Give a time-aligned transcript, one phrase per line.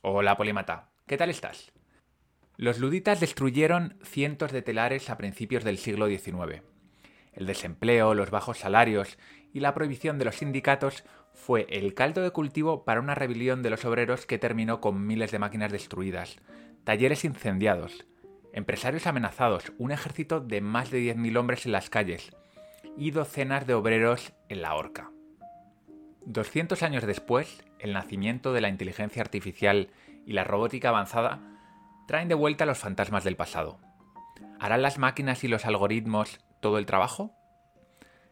[0.00, 0.90] Hola, Polímata.
[1.08, 1.72] ¿Qué tal estás?
[2.56, 6.62] Los luditas destruyeron cientos de telares a principios del siglo XIX.
[7.32, 9.18] El desempleo, los bajos salarios
[9.52, 11.02] y la prohibición de los sindicatos
[11.34, 15.32] fue el caldo de cultivo para una rebelión de los obreros que terminó con miles
[15.32, 16.36] de máquinas destruidas,
[16.84, 18.06] talleres incendiados,
[18.52, 22.30] empresarios amenazados, un ejército de más de 10.000 hombres en las calles
[22.96, 25.10] y docenas de obreros en la horca.
[26.24, 29.90] 200 años después, el nacimiento de la inteligencia artificial
[30.26, 31.40] y la robótica avanzada
[32.06, 33.78] traen de vuelta los fantasmas del pasado.
[34.60, 37.32] ¿Harán las máquinas y los algoritmos todo el trabajo?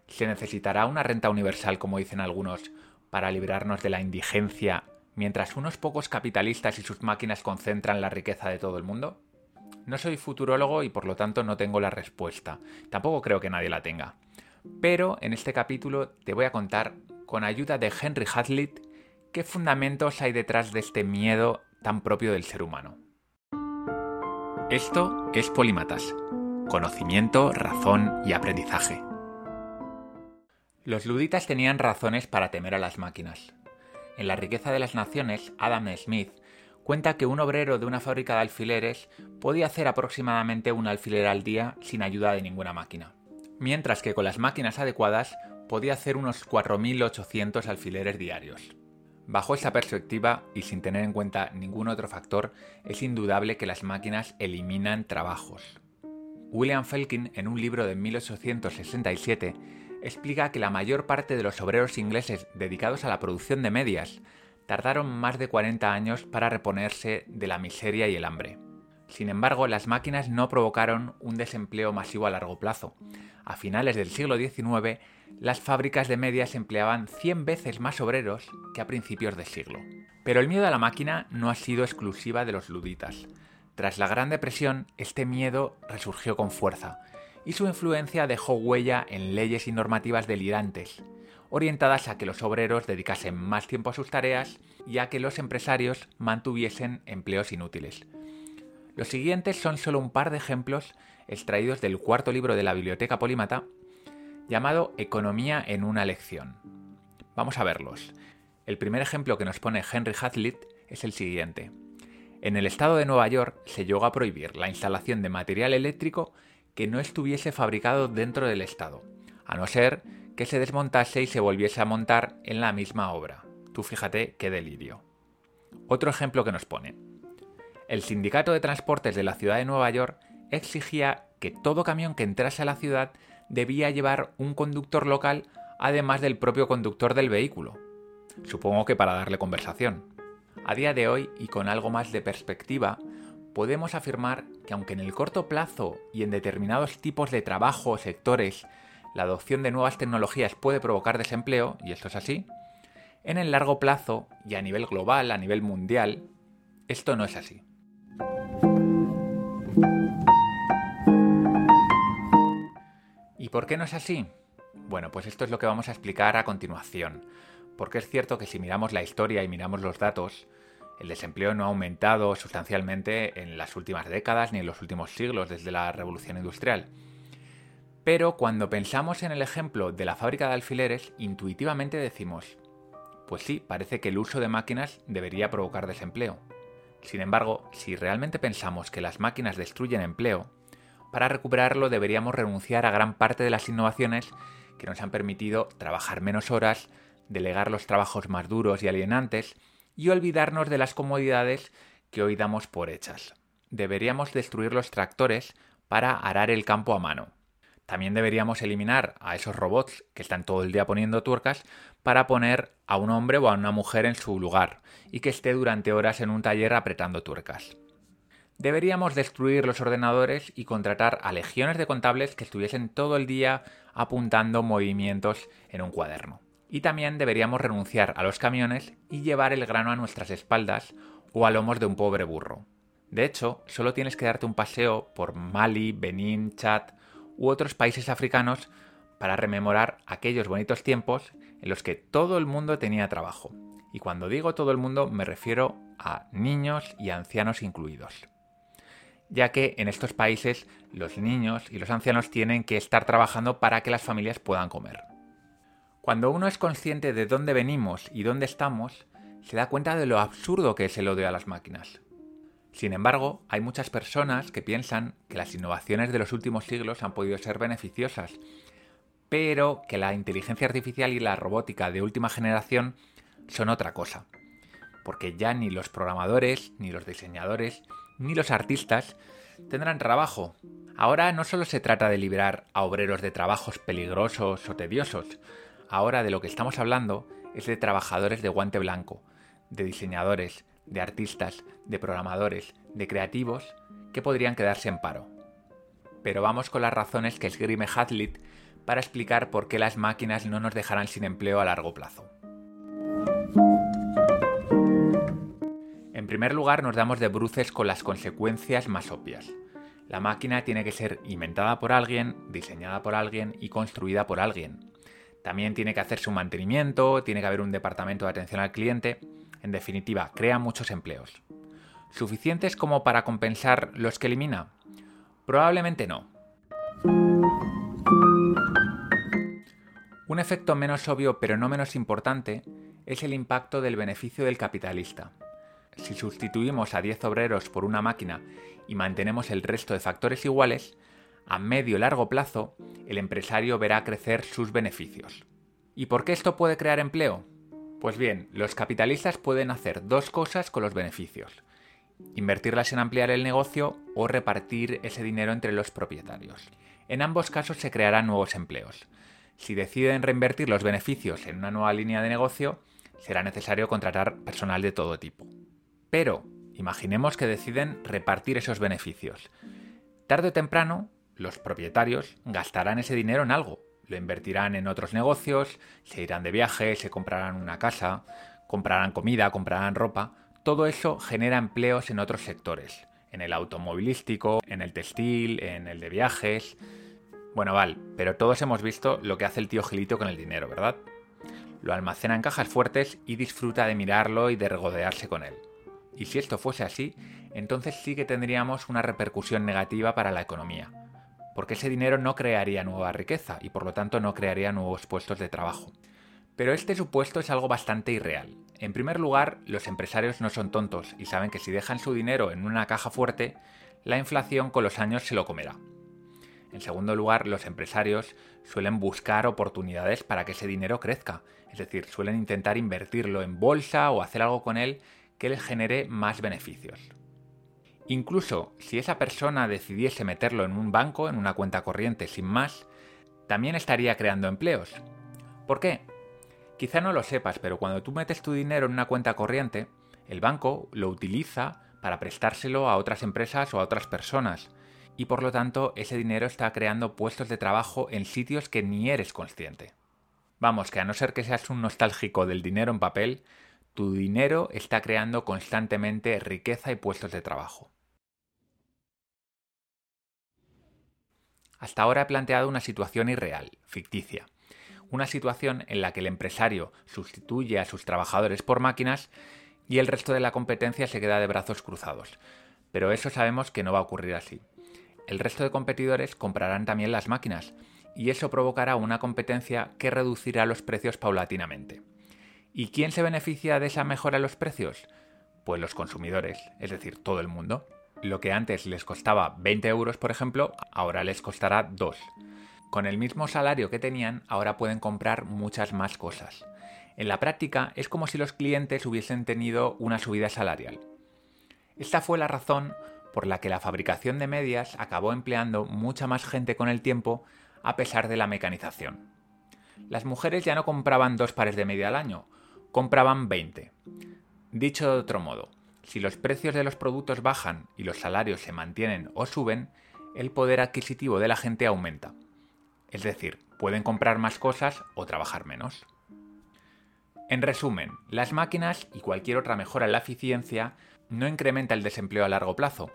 [0.09, 2.71] ¿Se necesitará una renta universal, como dicen algunos,
[3.11, 8.49] para librarnos de la indigencia mientras unos pocos capitalistas y sus máquinas concentran la riqueza
[8.49, 9.21] de todo el mundo?
[9.85, 12.59] No soy futurólogo y por lo tanto no tengo la respuesta.
[12.91, 14.15] Tampoco creo que nadie la tenga.
[14.81, 18.81] Pero en este capítulo te voy a contar con ayuda de Henry Hazlitt,
[19.37, 22.97] qué fundamentos hay detrás de este miedo tan propio del ser humano.
[24.71, 26.15] Esto es Polímatas,
[26.71, 29.03] conocimiento, razón y aprendizaje.
[30.85, 33.53] Los luditas tenían razones para temer a las máquinas.
[34.17, 36.33] En La riqueza de las naciones, Adam Smith
[36.83, 41.43] cuenta que un obrero de una fábrica de alfileres podía hacer aproximadamente un alfiler al
[41.43, 43.13] día sin ayuda de ninguna máquina,
[43.61, 45.37] mientras que con las máquinas adecuadas
[45.69, 48.76] podía hacer unos 4.800 alfileres diarios.
[49.27, 52.53] Bajo esa perspectiva y sin tener en cuenta ningún otro factor,
[52.85, 55.81] es indudable que las máquinas eliminan trabajos.
[56.53, 59.55] William Felkin, en un libro de 1867,
[60.03, 64.21] explica que la mayor parte de los obreros ingleses dedicados a la producción de medias
[64.67, 68.59] tardaron más de 40 años para reponerse de la miseria y el hambre.
[69.09, 72.95] Sin embargo, las máquinas no provocaron un desempleo masivo a largo plazo.
[73.45, 74.99] A finales del siglo XIX,
[75.41, 79.79] las fábricas de medias empleaban 100 veces más obreros que a principios de siglo.
[80.25, 83.27] Pero el miedo a la máquina no ha sido exclusiva de los luditas.
[83.77, 86.99] Tras la Gran Depresión, este miedo resurgió con fuerza,
[87.45, 91.03] y su influencia dejó huella en leyes y normativas delirantes,
[91.51, 95.39] orientadas a que los obreros dedicasen más tiempo a sus tareas y a que los
[95.39, 98.07] empresarios mantuviesen empleos inútiles.
[98.97, 100.95] Los siguientes son solo un par de ejemplos
[101.29, 103.65] extraídos del cuarto libro de la Biblioteca Polímata
[104.49, 106.57] llamado Economía en una lección.
[107.35, 108.15] Vamos a verlos.
[108.65, 110.57] El primer ejemplo que nos pone Henry Hazlitt
[110.89, 111.71] es el siguiente.
[112.41, 116.33] En el estado de Nueva York se llegó a prohibir la instalación de material eléctrico
[116.75, 119.03] que no estuviese fabricado dentro del estado,
[119.45, 120.05] a no ser
[120.37, 123.45] que se desmontase y se volviese a montar en la misma obra.
[123.75, 125.03] Tú fíjate qué delirio.
[125.87, 127.06] Otro ejemplo que nos pone.
[127.89, 130.19] El sindicato de transportes de la ciudad de Nueva York
[130.51, 133.13] exigía que todo camión que entrase a la ciudad
[133.49, 135.45] debía llevar un conductor local
[135.79, 137.75] además del propio conductor del vehículo.
[138.45, 140.05] Supongo que para darle conversación.
[140.65, 142.99] A día de hoy, y con algo más de perspectiva,
[143.55, 147.99] podemos afirmar que aunque en el corto plazo y en determinados tipos de trabajo o
[147.99, 148.67] sectores
[149.15, 152.47] la adopción de nuevas tecnologías puede provocar desempleo, y esto es así,
[153.25, 156.25] en el largo plazo y a nivel global, a nivel mundial,
[156.87, 157.63] esto no es así.
[163.39, 164.27] ¿Y por qué no es así?
[164.89, 167.25] Bueno, pues esto es lo que vamos a explicar a continuación.
[167.77, 170.47] Porque es cierto que si miramos la historia y miramos los datos,
[170.99, 175.49] el desempleo no ha aumentado sustancialmente en las últimas décadas ni en los últimos siglos
[175.49, 176.89] desde la revolución industrial.
[178.03, 182.57] Pero cuando pensamos en el ejemplo de la fábrica de alfileres, intuitivamente decimos,
[183.29, 186.39] pues sí, parece que el uso de máquinas debería provocar desempleo.
[187.07, 190.51] Sin embargo, si realmente pensamos que las máquinas destruyen empleo,
[191.13, 194.29] para recuperarlo deberíamos renunciar a gran parte de las innovaciones
[194.77, 196.89] que nos han permitido trabajar menos horas,
[197.29, 199.55] delegar los trabajos más duros y alienantes
[199.95, 201.73] y olvidarnos de las comodidades
[202.11, 203.35] que hoy damos por hechas.
[203.71, 205.55] Deberíamos destruir los tractores
[205.87, 207.36] para arar el campo a mano.
[207.87, 211.65] También deberíamos eliminar a esos robots que están todo el día poniendo tuercas
[212.03, 214.83] para poner a un hombre o a una mujer en su lugar
[215.13, 217.77] y que esté durante horas en un taller apretando tuercas.
[218.59, 223.63] Deberíamos destruir los ordenadores y contratar a legiones de contables que estuviesen todo el día
[223.95, 226.41] apuntando movimientos en un cuaderno.
[226.69, 230.95] Y también deberíamos renunciar a los camiones y llevar el grano a nuestras espaldas
[231.33, 232.67] o a lomos de un pobre burro.
[233.11, 236.97] De hecho, solo tienes que darte un paseo por Mali, Benín, Chad
[237.37, 238.71] u otros países africanos
[239.19, 243.53] para rememorar aquellos bonitos tiempos en los que todo el mundo tenía trabajo.
[243.93, 248.29] Y cuando digo todo el mundo me refiero a niños y ancianos incluidos
[249.29, 253.83] ya que en estos países los niños y los ancianos tienen que estar trabajando para
[253.83, 255.03] que las familias puedan comer.
[256.01, 259.07] Cuando uno es consciente de dónde venimos y dónde estamos,
[259.43, 262.01] se da cuenta de lo absurdo que es el odio a las máquinas.
[262.77, 267.15] Sin embargo, hay muchas personas que piensan que las innovaciones de los últimos siglos han
[267.15, 268.35] podido ser beneficiosas,
[269.31, 272.95] pero que la inteligencia artificial y la robótica de última generación
[273.49, 274.27] son otra cosa.
[275.07, 277.83] Porque ya ni los programadores, ni los diseñadores,
[278.19, 279.17] ni los artistas
[279.71, 280.55] tendrán trabajo.
[280.99, 285.39] Ahora no solo se trata de liberar a obreros de trabajos peligrosos o tediosos,
[285.89, 289.23] ahora de lo que estamos hablando es de trabajadores de guante blanco,
[289.71, 293.75] de diseñadores, de artistas, de programadores, de creativos,
[294.13, 295.29] que podrían quedarse en paro.
[296.23, 298.39] Pero vamos con las razones que esgrime Hazlitt
[298.85, 302.31] para explicar por qué las máquinas no nos dejarán sin empleo a largo plazo.
[306.15, 309.53] En primer lugar, nos damos de bruces con las consecuencias más obvias.
[310.09, 314.93] La máquina tiene que ser inventada por alguien, diseñada por alguien y construida por alguien.
[315.43, 319.21] También tiene que hacerse un mantenimiento, tiene que haber un departamento de atención al cliente,
[319.67, 321.43] en definitiva, crea muchos empleos.
[322.11, 324.69] ¿Suficientes como para compensar los que elimina?
[325.45, 326.29] Probablemente no.
[330.29, 332.63] Un efecto menos obvio pero no menos importante
[333.07, 335.33] es el impacto del beneficio del capitalista.
[335.97, 338.41] Si sustituimos a 10 obreros por una máquina
[338.87, 340.97] y mantenemos el resto de factores iguales,
[341.45, 342.77] a medio y largo plazo
[343.09, 345.45] el empresario verá crecer sus beneficios.
[345.97, 347.45] ¿Y por qué esto puede crear empleo?
[348.01, 351.63] Pues bien, los capitalistas pueden hacer dos cosas con los beneficios.
[352.35, 356.71] Invertirlas en ampliar el negocio o repartir ese dinero entre los propietarios.
[357.09, 359.07] En ambos casos se crearán nuevos empleos.
[359.57, 362.81] Si deciden reinvertir los beneficios en una nueva línea de negocio,
[363.19, 365.47] será necesario contratar personal de todo tipo.
[366.11, 366.45] Pero,
[366.75, 369.51] imaginemos que deciden repartir esos beneficios.
[370.27, 375.79] Tarde o temprano, los propietarios gastarán ese dinero en algo, lo invertirán en otros negocios,
[376.05, 378.23] se irán de viaje, se comprarán una casa,
[378.67, 380.33] comprarán comida, comprarán ropa.
[380.63, 386.01] Todo eso genera empleos en otros sectores, en el automovilístico, en el textil, en el
[386.01, 386.77] de viajes.
[387.55, 390.69] Bueno, vale, pero todos hemos visto lo que hace el tío Gilito con el dinero,
[390.69, 390.97] ¿verdad?
[391.83, 395.55] Lo almacena en cajas fuertes y disfruta de mirarlo y de regodearse con él.
[396.17, 397.15] Y si esto fuese así,
[397.53, 401.06] entonces sí que tendríamos una repercusión negativa para la economía
[401.57, 405.39] porque ese dinero no crearía nueva riqueza y por lo tanto no crearía nuevos puestos
[405.39, 405.91] de trabajo.
[406.55, 408.55] Pero este supuesto es algo bastante irreal.
[408.79, 412.53] En primer lugar, los empresarios no son tontos y saben que si dejan su dinero
[412.53, 413.57] en una caja fuerte,
[414.05, 415.77] la inflación con los años se lo comerá.
[416.73, 421.43] En segundo lugar, los empresarios suelen buscar oportunidades para que ese dinero crezca,
[421.73, 425.01] es decir, suelen intentar invertirlo en bolsa o hacer algo con él
[425.39, 427.01] que les genere más beneficios.
[428.09, 432.87] Incluso si esa persona decidiese meterlo en un banco, en una cuenta corriente sin más,
[433.49, 434.95] también estaría creando empleos.
[435.67, 436.01] ¿Por qué?
[436.79, 439.89] Quizá no lo sepas, pero cuando tú metes tu dinero en una cuenta corriente,
[440.29, 444.71] el banco lo utiliza para prestárselo a otras empresas o a otras personas,
[445.17, 449.11] y por lo tanto ese dinero está creando puestos de trabajo en sitios que ni
[449.11, 449.95] eres consciente.
[450.61, 453.43] Vamos, que a no ser que seas un nostálgico del dinero en papel,
[453.95, 457.91] tu dinero está creando constantemente riqueza y puestos de trabajo.
[461.79, 464.47] Hasta ahora he planteado una situación irreal, ficticia.
[465.11, 469.31] Una situación en la que el empresario sustituye a sus trabajadores por máquinas
[469.89, 472.39] y el resto de la competencia se queda de brazos cruzados.
[472.93, 474.61] Pero eso sabemos que no va a ocurrir así.
[475.29, 477.75] El resto de competidores comprarán también las máquinas
[478.15, 482.03] y eso provocará una competencia que reducirá los precios paulatinamente.
[482.73, 485.07] ¿Y quién se beneficia de esa mejora en los precios?
[485.65, 487.87] Pues los consumidores, es decir, todo el mundo
[488.23, 492.17] lo que antes les costaba 20 euros, por ejemplo, ahora les costará 2.
[492.91, 496.65] Con el mismo salario que tenían, ahora pueden comprar muchas más cosas.
[497.17, 501.01] En la práctica es como si los clientes hubiesen tenido una subida salarial.
[501.97, 502.95] Esta fue la razón
[503.33, 507.45] por la que la fabricación de medias acabó empleando mucha más gente con el tiempo
[507.83, 509.31] a pesar de la mecanización.
[510.09, 512.47] Las mujeres ya no compraban dos pares de media al año,
[512.93, 513.93] compraban 20.
[514.73, 515.71] Dicho de otro modo,
[516.07, 519.91] si los precios de los productos bajan y los salarios se mantienen o suben,
[520.37, 522.33] el poder adquisitivo de la gente aumenta.
[523.11, 526.07] Es decir, pueden comprar más cosas o trabajar menos.
[527.51, 530.95] En resumen, las máquinas y cualquier otra mejora en la eficiencia
[531.29, 533.11] no incrementa el desempleo a largo plazo,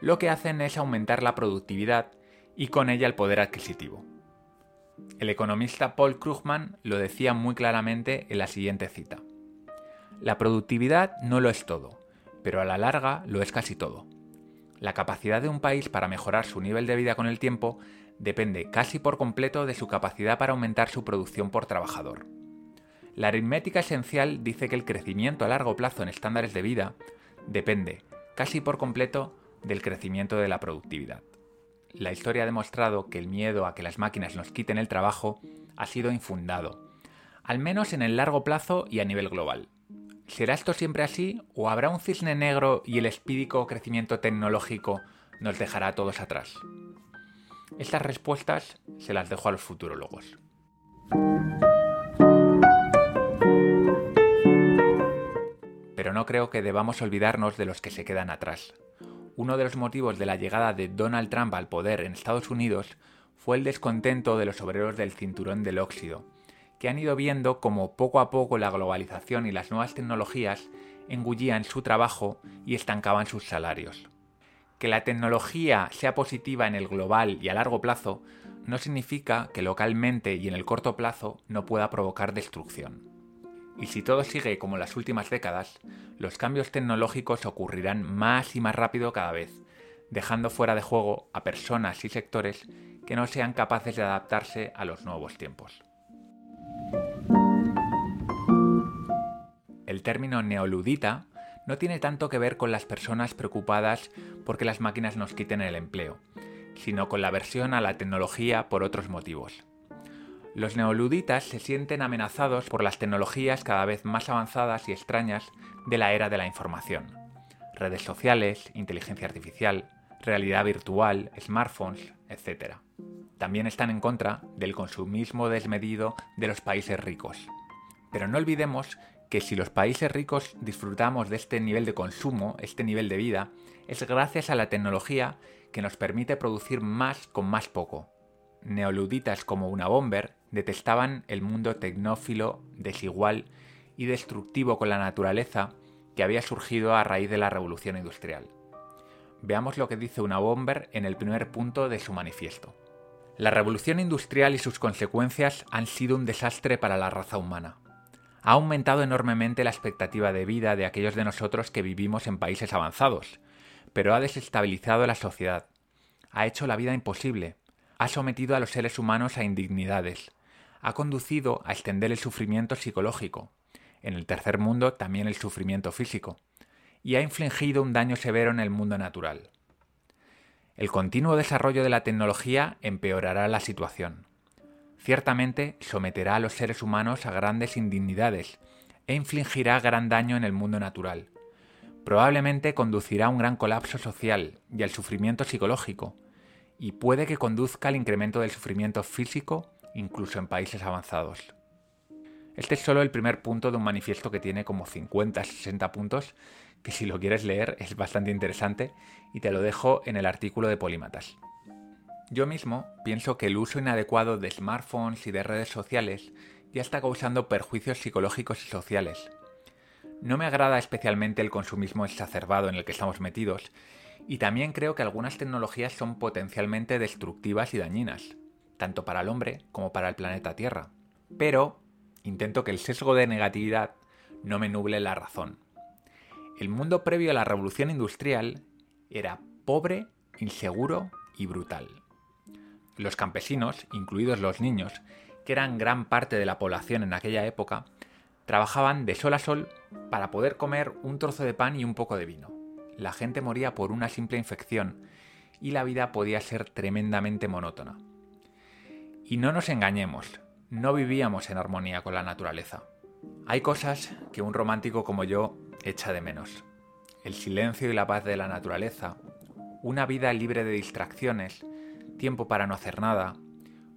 [0.00, 2.12] lo que hacen es aumentar la productividad
[2.56, 4.04] y con ella el poder adquisitivo.
[5.18, 9.18] El economista Paul Krugman lo decía muy claramente en la siguiente cita.
[10.20, 12.03] La productividad no lo es todo,
[12.44, 14.06] pero a la larga lo es casi todo.
[14.78, 17.78] La capacidad de un país para mejorar su nivel de vida con el tiempo
[18.18, 22.26] depende casi por completo de su capacidad para aumentar su producción por trabajador.
[23.16, 26.94] La aritmética esencial dice que el crecimiento a largo plazo en estándares de vida
[27.46, 28.02] depende
[28.36, 31.22] casi por completo del crecimiento de la productividad.
[31.92, 35.40] La historia ha demostrado que el miedo a que las máquinas nos quiten el trabajo
[35.76, 36.92] ha sido infundado,
[37.42, 39.68] al menos en el largo plazo y a nivel global.
[40.26, 45.00] ¿Será esto siempre así o habrá un cisne negro y el espídico crecimiento tecnológico
[45.40, 46.54] nos dejará a todos atrás?
[47.78, 50.38] Estas respuestas se las dejo a los futurólogos.
[55.94, 58.74] Pero no creo que debamos olvidarnos de los que se quedan atrás.
[59.36, 62.96] Uno de los motivos de la llegada de Donald Trump al poder en Estados Unidos
[63.36, 66.24] fue el descontento de los obreros del cinturón del óxido,
[66.84, 70.68] que han ido viendo como poco a poco la globalización y las nuevas tecnologías
[71.08, 74.10] engullían su trabajo y estancaban sus salarios.
[74.78, 78.20] Que la tecnología sea positiva en el global y a largo plazo
[78.66, 83.08] no significa que localmente y en el corto plazo no pueda provocar destrucción.
[83.78, 85.80] Y si todo sigue como las últimas décadas,
[86.18, 89.50] los cambios tecnológicos ocurrirán más y más rápido cada vez,
[90.10, 92.68] dejando fuera de juego a personas y sectores
[93.06, 95.82] que no sean capaces de adaptarse a los nuevos tiempos.
[99.86, 101.26] El término neoludita
[101.66, 104.10] no tiene tanto que ver con las personas preocupadas
[104.44, 106.18] porque las máquinas nos quiten el empleo,
[106.74, 109.64] sino con la aversión a la tecnología por otros motivos.
[110.54, 115.50] Los neoluditas se sienten amenazados por las tecnologías cada vez más avanzadas y extrañas
[115.86, 117.06] de la era de la información.
[117.74, 119.90] Redes sociales, inteligencia artificial,
[120.20, 122.76] realidad virtual, smartphones, etc.
[123.38, 127.48] También están en contra del consumismo desmedido de los países ricos.
[128.12, 128.98] Pero no olvidemos
[129.28, 133.50] que si los países ricos disfrutamos de este nivel de consumo, este nivel de vida,
[133.88, 135.38] es gracias a la tecnología
[135.72, 138.08] que nos permite producir más con más poco.
[138.62, 143.46] Neoluditas como una bomber detestaban el mundo tecnófilo, desigual
[143.96, 145.74] y destructivo con la naturaleza
[146.14, 148.46] que había surgido a raíz de la revolución industrial.
[149.42, 152.72] Veamos lo que dice una bomber en el primer punto de su manifiesto.
[153.36, 157.76] La revolución industrial y sus consecuencias han sido un desastre para la raza humana.
[158.42, 162.72] Ha aumentado enormemente la expectativa de vida de aquellos de nosotros que vivimos en países
[162.72, 163.40] avanzados,
[163.92, 165.66] pero ha desestabilizado la sociedad,
[166.30, 167.56] ha hecho la vida imposible,
[167.98, 170.30] ha sometido a los seres humanos a indignidades,
[170.80, 173.50] ha conducido a extender el sufrimiento psicológico,
[174.02, 176.38] en el tercer mundo también el sufrimiento físico,
[177.02, 179.50] y ha infligido un daño severo en el mundo natural.
[180.76, 184.26] El continuo desarrollo de la tecnología empeorará la situación.
[184.98, 188.58] Ciertamente someterá a los seres humanos a grandes indignidades
[189.06, 191.28] e infligirá gran daño en el mundo natural.
[192.04, 196.16] Probablemente conducirá a un gran colapso social y al sufrimiento psicológico,
[196.76, 201.54] y puede que conduzca al incremento del sufrimiento físico incluso en países avanzados.
[202.56, 206.34] Este es solo el primer punto de un manifiesto que tiene como 50-60 puntos,
[206.84, 208.92] que si lo quieres leer es bastante interesante
[209.32, 211.36] y te lo dejo en el artículo de Polímatas.
[212.30, 216.32] Yo mismo pienso que el uso inadecuado de smartphones y de redes sociales
[216.72, 219.30] ya está causando perjuicios psicológicos y sociales.
[220.22, 223.72] No me agrada especialmente el consumismo exacerbado en el que estamos metidos,
[224.28, 228.36] y también creo que algunas tecnologías son potencialmente destructivas y dañinas
[228.76, 230.90] tanto para el hombre como para el planeta Tierra.
[231.38, 231.80] Pero
[232.22, 233.94] intento que el sesgo de negatividad
[234.42, 235.58] no me nuble la razón.
[236.58, 238.62] El mundo previo a la revolución industrial
[239.10, 240.06] era pobre,
[240.38, 241.88] inseguro y brutal.
[242.96, 244.92] Los campesinos, incluidos los niños,
[245.44, 247.86] que eran gran parte de la población en aquella época,
[248.46, 249.68] trabajaban de sol a sol
[250.10, 252.52] para poder comer un trozo de pan y un poco de vino.
[252.96, 255.08] La gente moría por una simple infección
[255.60, 257.98] y la vida podía ser tremendamente monótona.
[259.24, 262.84] Y no nos engañemos, no vivíamos en armonía con la naturaleza.
[263.46, 266.64] Hay cosas que un romántico como yo echa de menos.
[267.24, 269.16] El silencio y la paz de la naturaleza,
[269.82, 271.64] una vida libre de distracciones,
[272.18, 273.34] tiempo para no hacer nada,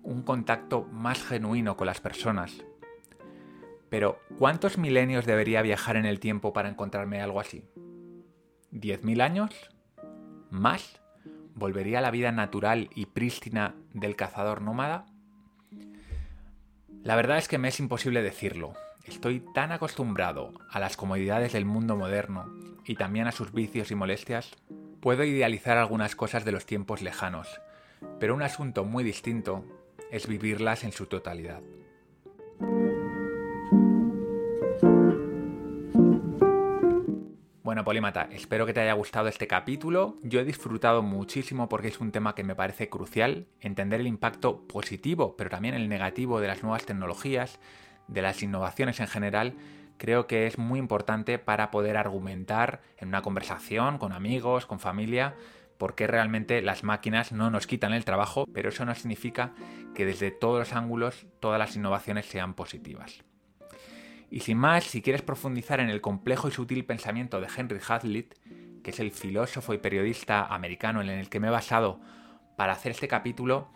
[0.03, 2.65] un contacto más genuino con las personas.
[3.89, 7.65] Pero, ¿cuántos milenios debería viajar en el tiempo para encontrarme algo así?
[8.71, 9.53] ¿Diez mil años?
[10.49, 11.01] ¿Más?
[11.55, 15.05] ¿Volvería a la vida natural y prístina del cazador nómada?
[17.03, 18.73] La verdad es que me es imposible decirlo.
[19.07, 22.53] Estoy tan acostumbrado a las comodidades del mundo moderno
[22.85, 24.51] y también a sus vicios y molestias,
[24.99, 27.61] puedo idealizar algunas cosas de los tiempos lejanos,
[28.19, 29.63] pero un asunto muy distinto
[30.11, 31.61] es vivirlas en su totalidad.
[37.63, 40.17] Bueno, Polímata, espero que te haya gustado este capítulo.
[40.21, 44.67] Yo he disfrutado muchísimo porque es un tema que me parece crucial, entender el impacto
[44.67, 47.59] positivo, pero también el negativo de las nuevas tecnologías,
[48.07, 49.55] de las innovaciones en general,
[49.97, 55.35] creo que es muy importante para poder argumentar en una conversación con amigos, con familia,
[55.77, 59.53] por qué realmente las máquinas no nos quitan el trabajo, pero eso no significa
[59.93, 63.23] que desde todos los ángulos todas las innovaciones sean positivas.
[64.29, 68.33] Y sin más, si quieres profundizar en el complejo y sutil pensamiento de Henry Hazlitt,
[68.83, 72.01] que es el filósofo y periodista americano en el que me he basado
[72.57, 73.69] para hacer este capítulo,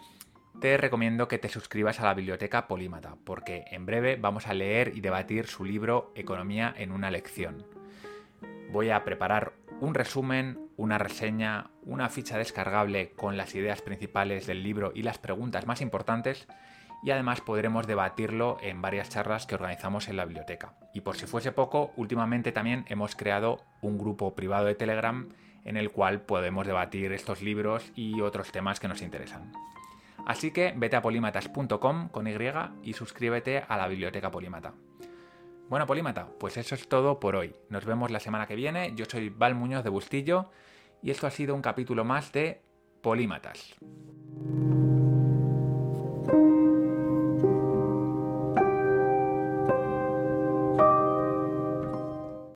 [0.60, 4.91] te recomiendo que te suscribas a la biblioteca Polímata, porque en breve vamos a leer
[4.96, 7.65] y debatir su libro Economía en una lección.
[8.72, 14.63] Voy a preparar un resumen, una reseña, una ficha descargable con las ideas principales del
[14.63, 16.48] libro y las preguntas más importantes,
[17.03, 20.75] y además podremos debatirlo en varias charlas que organizamos en la biblioteca.
[20.93, 25.27] Y por si fuese poco, últimamente también hemos creado un grupo privado de Telegram
[25.65, 29.51] en el cual podemos debatir estos libros y otros temas que nos interesan.
[30.25, 32.36] Así que vete a polímatas.com con Y
[32.84, 34.74] y suscríbete a la biblioteca Polímata.
[35.70, 37.56] Bueno, Polímata, pues eso es todo por hoy.
[37.70, 38.94] Nos vemos la semana que viene.
[38.96, 40.50] Yo soy Val Muñoz de Bustillo
[41.01, 42.62] y esto ha sido un capítulo más de
[43.01, 43.75] Polímatas.